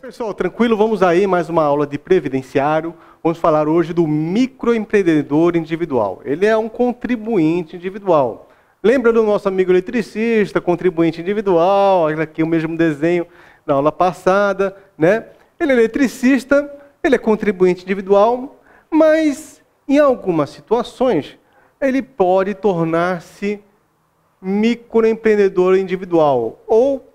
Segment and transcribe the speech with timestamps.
[0.00, 0.76] Pessoal, tranquilo?
[0.76, 2.94] Vamos aí mais uma aula de previdenciário.
[3.22, 6.20] Vamos falar hoje do microempreendedor individual.
[6.24, 8.48] Ele é um contribuinte individual.
[8.82, 13.26] Lembra do nosso amigo eletricista, contribuinte individual, aqui o mesmo desenho
[13.64, 15.26] na aula passada, né?
[15.58, 16.68] Ele é eletricista,
[17.04, 18.60] ele é contribuinte individual,
[18.90, 19.59] mas
[19.90, 21.36] em algumas situações
[21.80, 23.60] ele pode tornar-se
[24.40, 27.12] microempreendedor individual ou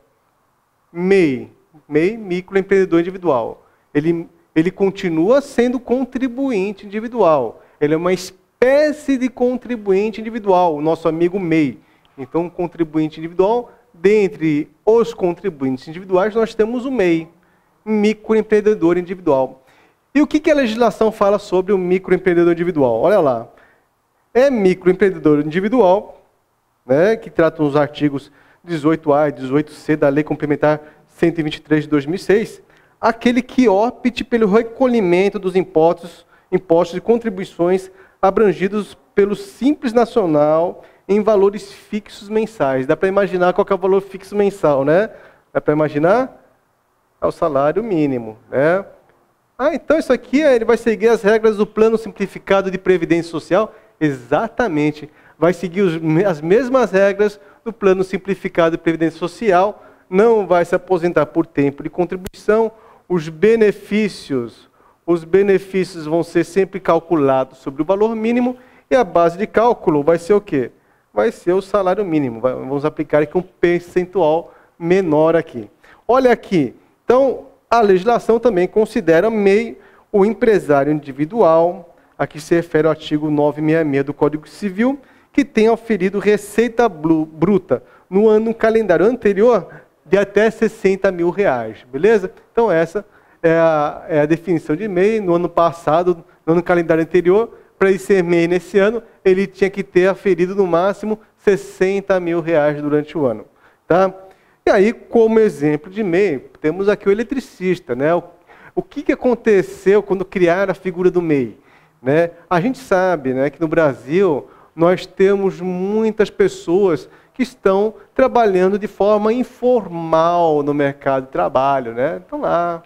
[0.91, 1.51] MEI,
[1.87, 3.65] MEI, microempreendedor individual.
[3.93, 7.61] Ele, ele continua sendo contribuinte individual.
[7.79, 11.79] Ele é uma espécie de contribuinte individual, o nosso amigo MEI.
[12.17, 17.27] Então, contribuinte individual, dentre os contribuintes individuais, nós temos o MEI,
[17.83, 19.64] microempreendedor individual.
[20.15, 23.01] E o que, a legislação fala sobre o microempreendedor individual?
[23.01, 23.49] Olha lá.
[24.33, 26.21] É microempreendedor individual,
[26.85, 28.31] né, que tratam os artigos
[28.65, 32.61] 18A e 18C da Lei Complementar 123 de 2006,
[32.99, 41.21] aquele que opte pelo recolhimento dos impostos, impostos e contribuições abrangidos pelo Simples Nacional em
[41.21, 42.87] valores fixos mensais.
[42.87, 45.09] Dá para imaginar qual é o valor fixo mensal, né?
[45.51, 46.41] Dá para imaginar?
[47.21, 48.85] É o salário mínimo, né?
[49.57, 53.73] Ah, então isso aqui ele vai seguir as regras do Plano Simplificado de Previdência Social?
[54.01, 55.09] Exatamente.
[55.39, 55.83] Vai seguir
[56.27, 61.81] as mesmas regras do Plano Simplificado de Previdência Social, não vai se aposentar por tempo
[61.83, 62.71] de contribuição,
[63.07, 64.69] os benefícios,
[65.05, 68.57] os benefícios vão ser sempre calculados sobre o valor mínimo
[68.89, 70.71] e a base de cálculo vai ser o quê?
[71.13, 72.41] Vai ser o salário mínimo.
[72.41, 75.69] Vamos aplicar aqui um percentual menor aqui.
[76.07, 76.75] Olha aqui.
[77.03, 77.47] Então,
[77.77, 79.77] a legislação também considera MEI
[80.11, 84.99] o empresário individual, a que se refere ao artigo 966 do Código Civil,
[85.31, 89.67] que tenha oferido receita bruta no ano calendário anterior
[90.05, 92.31] de até 60 mil reais, beleza?
[92.51, 93.05] Então essa
[93.41, 95.19] é a, é a definição de MEI.
[95.19, 99.69] No ano passado, no ano calendário anterior, para ele ser MEI nesse ano, ele tinha
[99.69, 103.45] que ter aferido no máximo 60 mil reais durante o ano.
[103.87, 104.13] Tá?
[104.67, 107.95] E aí, como exemplo de MEI, temos aqui o eletricista.
[107.95, 108.15] Né?
[108.15, 108.23] O,
[108.73, 111.59] o que, que aconteceu quando criaram a figura do MEI?
[112.01, 112.31] Né?
[112.49, 118.87] A gente sabe né, que no Brasil nós temos muitas pessoas que estão trabalhando de
[118.87, 122.17] forma informal no mercado de trabalho, né?
[122.17, 122.81] Estão lá,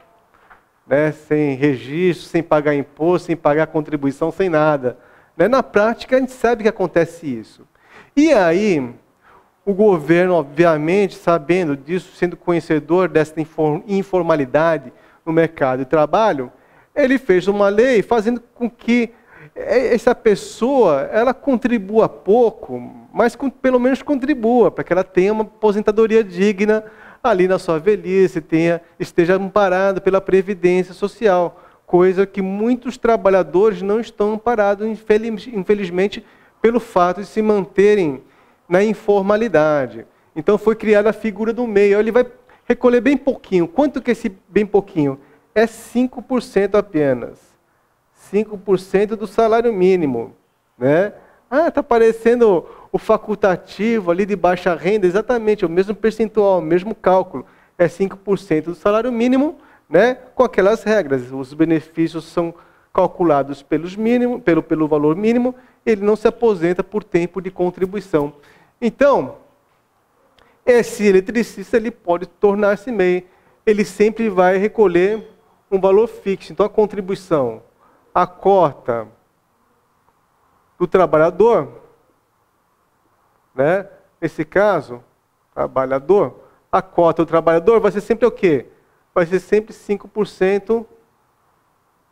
[0.86, 1.14] né?
[1.14, 4.98] sem registro, sem pagar imposto, sem pagar contribuição, sem nada.
[5.38, 5.48] Né?
[5.48, 7.66] Na prática, a gente sabe que acontece isso.
[8.18, 8.94] E aí,
[9.66, 13.36] o governo, obviamente, sabendo disso, sendo conhecedor dessa
[13.88, 14.92] informalidade
[15.26, 16.52] no mercado de trabalho,
[16.96, 19.12] ele fez uma lei fazendo com que
[19.56, 25.44] é, essa pessoa ela contribua pouco, mas pelo menos contribua para que ela tenha uma
[25.44, 26.84] aposentadoria digna
[27.22, 34.00] ali na sua velhice, tenha, esteja amparada pela previdência social, coisa que muitos trabalhadores não
[34.00, 36.24] estão amparados, infelizmente,
[36.62, 38.22] pelo fato de se manterem
[38.70, 40.06] na informalidade.
[40.36, 42.00] Então foi criada a figura do meio.
[42.00, 42.26] Ele vai
[42.66, 43.68] recolher bem pouquinho.
[43.68, 45.20] Quanto que esse bem pouquinho?
[45.56, 47.40] É 5% apenas.
[48.32, 50.36] 5% do salário mínimo.
[50.78, 51.12] Né?
[51.50, 56.94] Ah, está aparecendo o facultativo ali de baixa renda, exatamente, o mesmo percentual, o mesmo
[56.94, 57.46] cálculo.
[57.78, 59.58] É 5% do salário mínimo,
[59.90, 61.32] né, com aquelas regras.
[61.32, 62.54] Os benefícios são
[62.94, 65.56] calculados pelos mínimo, pelo, pelo valor mínimo,
[65.86, 68.34] ele não se aposenta por tempo de contribuição.
[68.82, 69.38] Então,
[70.66, 73.28] esse eletricista ele pode tornar-se MEI.
[73.66, 75.28] Ele sempre vai recolher
[75.70, 76.52] um valor fixo.
[76.52, 77.62] Então, a contribuição
[78.14, 79.08] a cota
[80.78, 81.82] do trabalhador,
[83.54, 83.88] né?
[84.20, 85.04] Nesse caso,
[85.54, 88.68] trabalhador, a cota do trabalhador vai ser sempre o quê?
[89.14, 90.86] Vai ser sempre 5%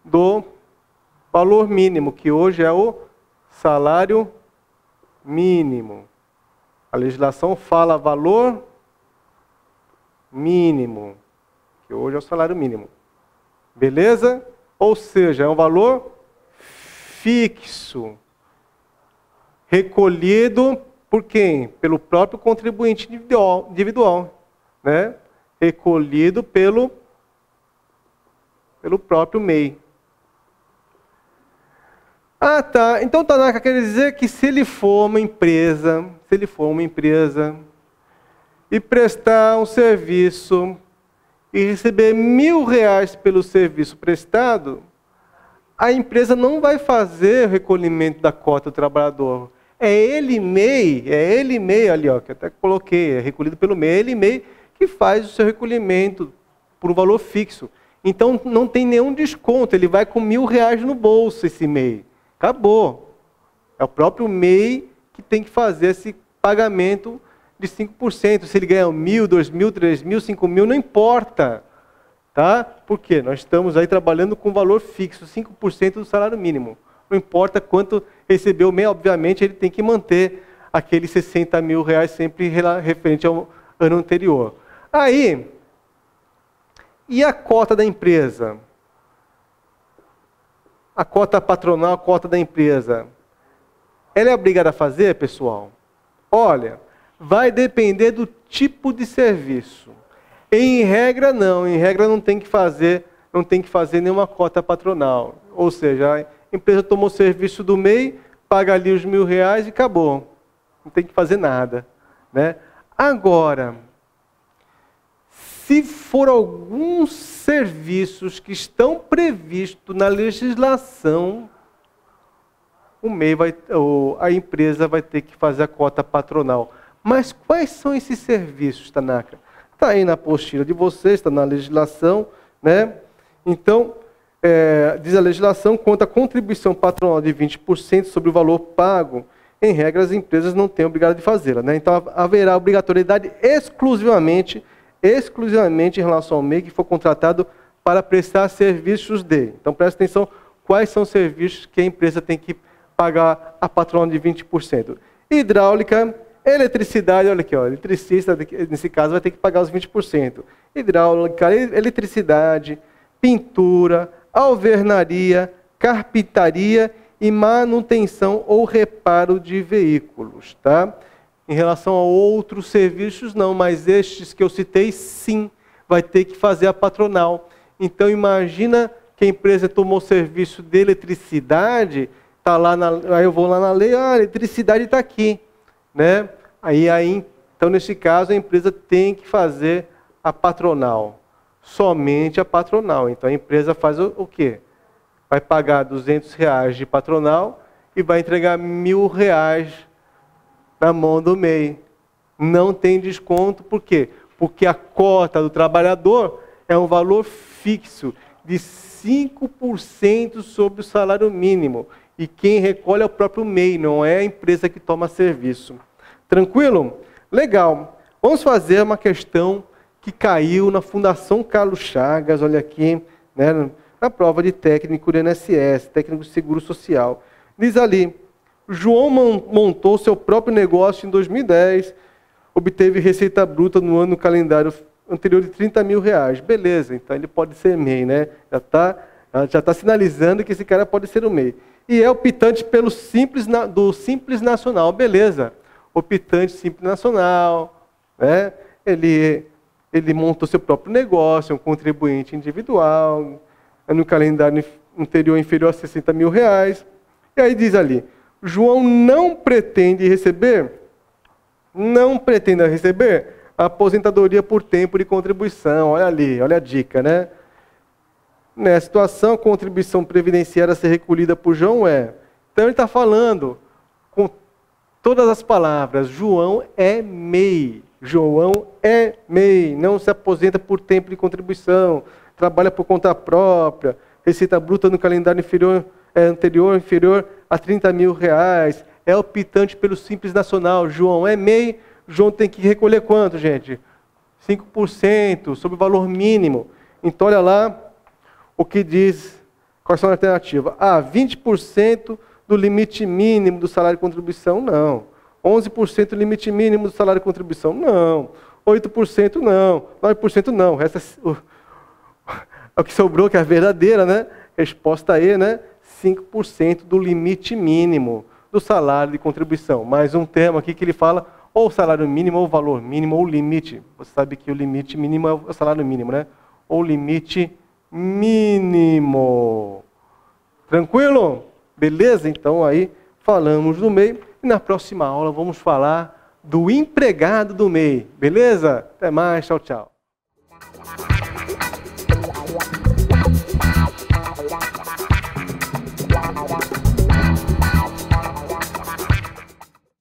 [0.04, 0.44] do
[1.32, 2.96] valor mínimo, que hoje é o
[3.50, 4.32] salário
[5.24, 6.08] mínimo.
[6.98, 8.64] A legislação fala valor
[10.32, 11.16] mínimo,
[11.86, 12.90] que hoje é o salário mínimo.
[13.76, 14.44] Beleza?
[14.80, 16.12] Ou seja, é um valor
[16.58, 18.18] fixo,
[19.68, 21.68] recolhido por quem?
[21.68, 24.34] Pelo próprio contribuinte individual, individual
[24.82, 25.14] né?
[25.62, 26.90] recolhido pelo,
[28.82, 29.78] pelo próprio MEI.
[32.40, 33.02] Ah, tá.
[33.02, 37.56] Então Tanaka quer dizer que se ele for uma empresa, se ele for uma empresa
[38.70, 40.78] e prestar um serviço
[41.52, 44.84] e receber mil reais pelo serviço prestado,
[45.76, 49.52] a empresa não vai fazer o recolhimento da cota do trabalhador.
[49.80, 53.90] É ele MEI, é ele MEI ali, ó, que até coloquei, é recolhido pelo MEI,
[53.90, 54.46] é ele MEI
[54.76, 56.32] que faz o seu recolhimento
[56.80, 57.68] por um valor fixo.
[58.04, 62.06] Então não tem nenhum desconto, ele vai com mil reais no bolso esse MEI.
[62.40, 63.16] Acabou.
[63.80, 67.20] É o próprio MEI que tem que fazer esse pagamento
[67.60, 68.46] de 5%.
[68.46, 71.64] Se ele ganha mil, dois mil, três mil, cinco mil, não importa.
[72.34, 72.64] Tá?
[72.64, 73.22] Por quê?
[73.22, 76.78] Nós estamos aí trabalhando com valor fixo, 5% do salário mínimo.
[77.10, 82.12] Não importa quanto recebeu o MEI, obviamente ele tem que manter aqueles 60 mil reais
[82.12, 82.48] sempre
[82.84, 83.50] referente ao
[83.80, 84.56] ano anterior.
[84.94, 85.48] Aí,
[87.10, 88.60] e a cota da empresa?
[90.98, 93.06] A cota patronal, a cota da empresa.
[94.16, 95.72] Ela é obrigada a fazer, pessoal?
[96.32, 96.80] Olha,
[97.20, 99.92] vai depender do tipo de serviço.
[100.52, 104.64] Em regra não, em regra não tem que fazer, não tem que fazer nenhuma cota
[104.64, 105.36] patronal.
[105.56, 108.20] Ou seja, a empresa tomou serviço do MEI,
[108.50, 110.36] paga ali os mil reais e acabou.
[110.84, 111.86] Não tem que fazer nada.
[112.34, 112.56] Né?
[112.98, 113.76] Agora,
[115.68, 121.50] se for alguns serviços que estão previstos na legislação,
[123.02, 123.54] o MEI vai,
[124.18, 126.74] a empresa vai ter que fazer a cota patronal.
[127.04, 129.38] Mas quais são esses serviços, Tanaka?
[129.74, 132.28] Está aí na apostila de vocês, está na legislação,
[132.64, 132.94] né?
[133.46, 133.96] Então,
[134.42, 139.26] é, diz a legislação, quanto à contribuição patronal de 20% sobre o valor pago,
[139.62, 141.62] em regra as empresas não têm obrigado de fazê-la.
[141.62, 141.76] Né?
[141.76, 144.64] Então haverá obrigatoriedade exclusivamente,
[145.02, 147.46] exclusivamente em relação ao MEI que for contratado
[147.84, 149.54] para prestar serviços de.
[149.62, 150.28] Então preste atenção
[150.64, 152.56] quais são os serviços que a empresa tem que
[152.96, 154.98] pagar a patronal de 20%.
[155.30, 156.14] Hidráulica,
[156.46, 158.38] eletricidade, olha aqui, ó, eletricista,
[158.70, 160.44] nesse caso, vai ter que pagar os 20%.
[160.76, 162.80] Hidráulica, eletricidade,
[163.22, 170.94] pintura, alvenaria, carpintaria e manutenção ou reparo de veículos, tá?
[171.48, 175.50] Em relação a outros serviços, não, mas estes que eu citei, sim,
[175.88, 177.50] vai ter que fazer a patronal.
[177.80, 182.10] Então, imagina que a empresa tomou serviço de eletricidade,
[182.44, 185.40] tá lá na, aí eu vou lá na lei, ah, a eletricidade está aqui,
[185.94, 186.30] né?
[186.62, 189.88] Aí, aí, então, nesse caso, a empresa tem que fazer
[190.24, 191.20] a patronal
[191.68, 193.10] somente a patronal.
[193.10, 194.62] Então a empresa faz o, o quê?
[195.30, 197.62] Vai pagar 200 reais de patronal
[197.96, 199.74] e vai entregar mil reais
[200.80, 201.80] na mão do MEI.
[202.38, 204.10] Não tem desconto, por quê?
[204.38, 208.14] Porque a cota do trabalhador é um valor fixo
[208.46, 211.88] de 5% sobre o salário mínimo.
[212.18, 215.76] E quem recolhe é o próprio MEI, não é a empresa que toma serviço.
[216.28, 216.98] Tranquilo?
[217.32, 218.00] Legal.
[218.22, 219.64] Vamos fazer uma questão
[220.02, 223.02] que caiu na Fundação Carlos Chagas, olha aqui,
[223.36, 223.70] né,
[224.00, 227.24] na prova de técnico do INSS, técnico de seguro social.
[227.58, 228.16] Diz ali,
[228.68, 231.94] João montou seu próprio negócio em 2010,
[232.54, 234.74] obteve receita bruta no ano calendário
[235.10, 236.40] anterior de 30 mil reais.
[236.40, 238.28] Beleza, então ele pode ser MEI, né?
[238.52, 238.98] Já está
[239.50, 241.56] já tá sinalizando que esse cara pode ser o MEI.
[241.88, 244.92] E é optante pelo simples, do Simples Nacional.
[244.92, 245.54] Beleza,
[245.94, 247.88] optante Simples Nacional,
[248.18, 248.54] né?
[248.86, 249.46] Ele
[249.94, 253.42] ele montou seu próprio negócio, é um contribuinte individual,
[253.88, 254.64] no calendário
[254.98, 256.86] anterior inferior a 60 mil reais.
[257.36, 258.04] E aí diz ali,
[258.42, 260.72] João não pretende receber,
[261.74, 265.92] não pretende receber aposentadoria por tempo de contribuição.
[265.92, 267.30] Olha ali, olha a dica, né?
[268.56, 272.14] Nessa situação, a contribuição previdenciária a ser recolhida por João é.
[272.54, 273.58] Então ele está falando
[274.12, 274.30] com
[275.02, 277.84] todas as palavras, João é MEI.
[278.02, 282.04] João é MEI, não se aposenta por tempo de contribuição,
[282.36, 288.14] trabalha por conta própria, receita bruta no calendário inferior, é, anterior inferior a 30 mil
[288.14, 290.90] reais, é optante pelo Simples Nacional.
[290.90, 293.80] João é MEI, João tem que recolher quanto, gente?
[294.48, 296.70] 5% sobre o valor mínimo.
[297.04, 297.78] Então, olha lá
[298.56, 299.42] o que diz,
[299.84, 300.74] quais são as alternativas.
[300.80, 304.62] Ah, 20% do limite mínimo do salário de contribuição?
[304.62, 305.06] Não.
[305.44, 307.74] 11% limite mínimo do salário de contribuição?
[307.74, 308.30] Não.
[308.66, 309.88] 8% não.
[310.02, 310.80] 9% não.
[310.82, 310.86] É
[311.24, 311.38] o,
[312.76, 314.28] é o que sobrou, que é a verdadeira, né?
[314.58, 315.60] Resposta E, né?
[316.04, 319.84] 5% do limite mínimo do salário de contribuição.
[319.84, 323.82] Mais um termo aqui que ele fala ou salário mínimo, ou valor mínimo, ou limite.
[323.98, 326.28] Você sabe que o limite mínimo é o salário mínimo, né?
[326.70, 327.52] Ou limite
[327.92, 329.84] mínimo.
[330.70, 331.46] Tranquilo?
[331.76, 332.30] Beleza?
[332.30, 334.20] Então aí falamos do meio.
[334.44, 338.08] E na próxima aula vamos falar do empregado do MEI.
[338.18, 338.78] Beleza?
[338.78, 339.97] Até mais, tchau, tchau.